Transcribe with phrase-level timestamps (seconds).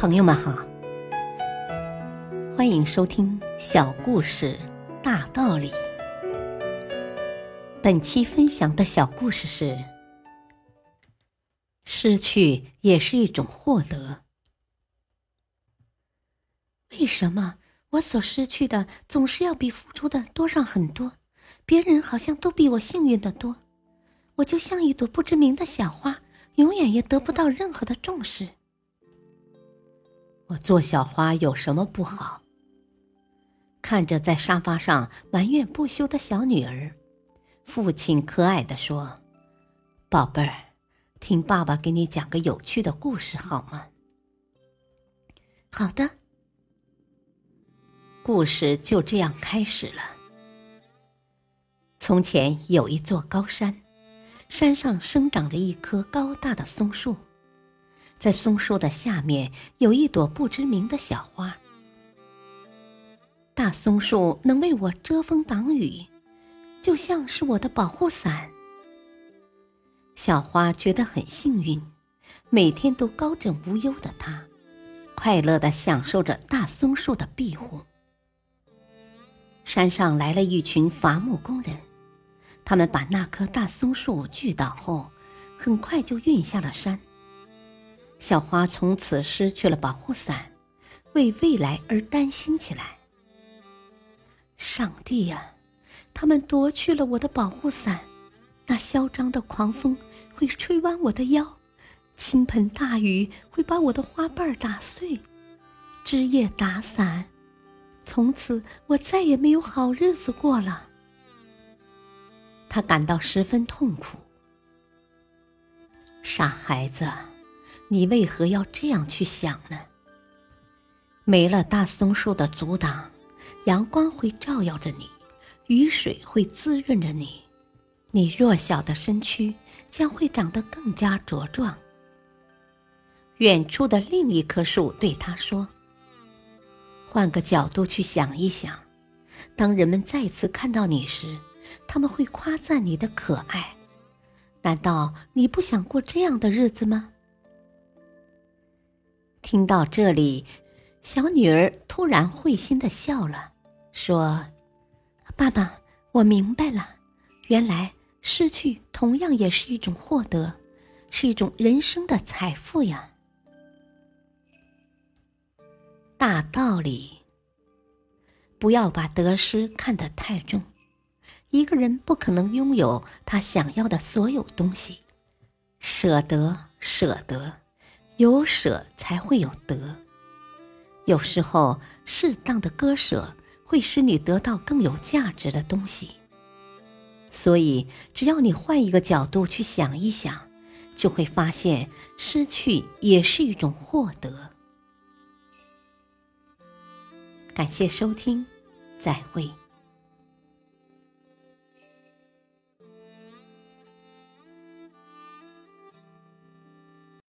[0.00, 0.50] 朋友们好，
[2.56, 4.58] 欢迎收听小故事
[5.02, 5.70] 大道理。
[7.82, 9.76] 本期分享的小故事是：
[11.84, 14.22] 失去也是一种获得。
[16.92, 17.56] 为什么
[17.90, 21.12] 我所失去的总是要比付出的多上很多？
[21.66, 23.54] 别人好像都比我幸运的多，
[24.36, 26.22] 我就像一朵不知名的小花，
[26.54, 28.48] 永远也得不到任何的重视。
[30.50, 32.42] 我做小花有什么不好？
[33.80, 36.92] 看着在沙发上埋怨不休的小女儿，
[37.66, 39.20] 父亲可爱的说
[40.10, 40.52] ：“宝贝儿，
[41.20, 43.86] 听爸爸给你讲个有趣的故事好吗？”
[45.70, 46.10] 好的。
[48.24, 50.02] 故事就这样开始了。
[52.00, 53.82] 从前有一座高山，
[54.48, 57.16] 山上生长着一棵高大的松树。
[58.20, 61.56] 在松树的下面有一朵不知名的小花。
[63.54, 66.04] 大松树能为我遮风挡雨，
[66.82, 68.50] 就像是我的保护伞。
[70.14, 71.82] 小花觉得很幸运，
[72.50, 74.44] 每天都高枕无忧的她，
[75.14, 77.80] 快乐的享受着大松树的庇护。
[79.64, 81.74] 山上来了一群伐木工人，
[82.66, 85.10] 他们把那棵大松树锯倒后，
[85.56, 87.00] 很快就运下了山。
[88.20, 90.52] 小花从此失去了保护伞，
[91.14, 92.98] 为未来而担心起来。
[94.58, 95.54] 上帝呀，
[96.12, 98.00] 他们夺去了我的保护伞，
[98.66, 99.96] 那嚣张的狂风
[100.34, 101.56] 会吹弯我的腰，
[102.18, 105.18] 倾盆大雨会把我的花瓣打碎，
[106.04, 107.24] 枝叶打散，
[108.04, 110.88] 从此我再也没有好日子过了。
[112.68, 114.18] 他感到十分痛苦。
[116.22, 117.08] 傻孩子。
[117.92, 119.76] 你为何要这样去想呢？
[121.24, 123.10] 没了大松树的阻挡，
[123.66, 125.10] 阳光会照耀着你，
[125.66, 127.42] 雨水会滋润着你，
[128.12, 129.52] 你弱小的身躯
[129.90, 131.76] 将会长得更加茁壮。
[133.38, 135.66] 远处的另一棵树对他说
[137.10, 138.78] ：“换个角度去想一想，
[139.56, 141.36] 当人们再次看到你时，
[141.88, 143.74] 他们会夸赞你的可爱。
[144.62, 147.08] 难道你不想过这样的日子吗？”
[149.50, 150.44] 听到这里，
[151.02, 153.50] 小女儿突然会心的笑了，
[153.90, 154.46] 说
[155.34, 155.74] ：“爸爸，
[156.12, 156.90] 我明白了，
[157.48, 160.54] 原来失去同样也是一种获得，
[161.10, 163.10] 是一种人生的财富呀。”
[166.16, 167.10] 大道理，
[168.56, 170.62] 不要把得失看得太重。
[171.48, 175.00] 一个人不可能拥有他想要的所有东西，
[175.80, 177.52] 舍得，舍得。
[178.20, 179.96] 有舍才会有得，
[181.06, 186.10] 有时候适当的割舍会使你得到更有价值的东西。
[187.30, 190.38] 所以，只要你换一个角度去想一想，
[190.94, 191.88] 就会发现
[192.18, 194.50] 失去也是一种获得。
[197.54, 198.44] 感谢收听，
[198.98, 199.48] 再会。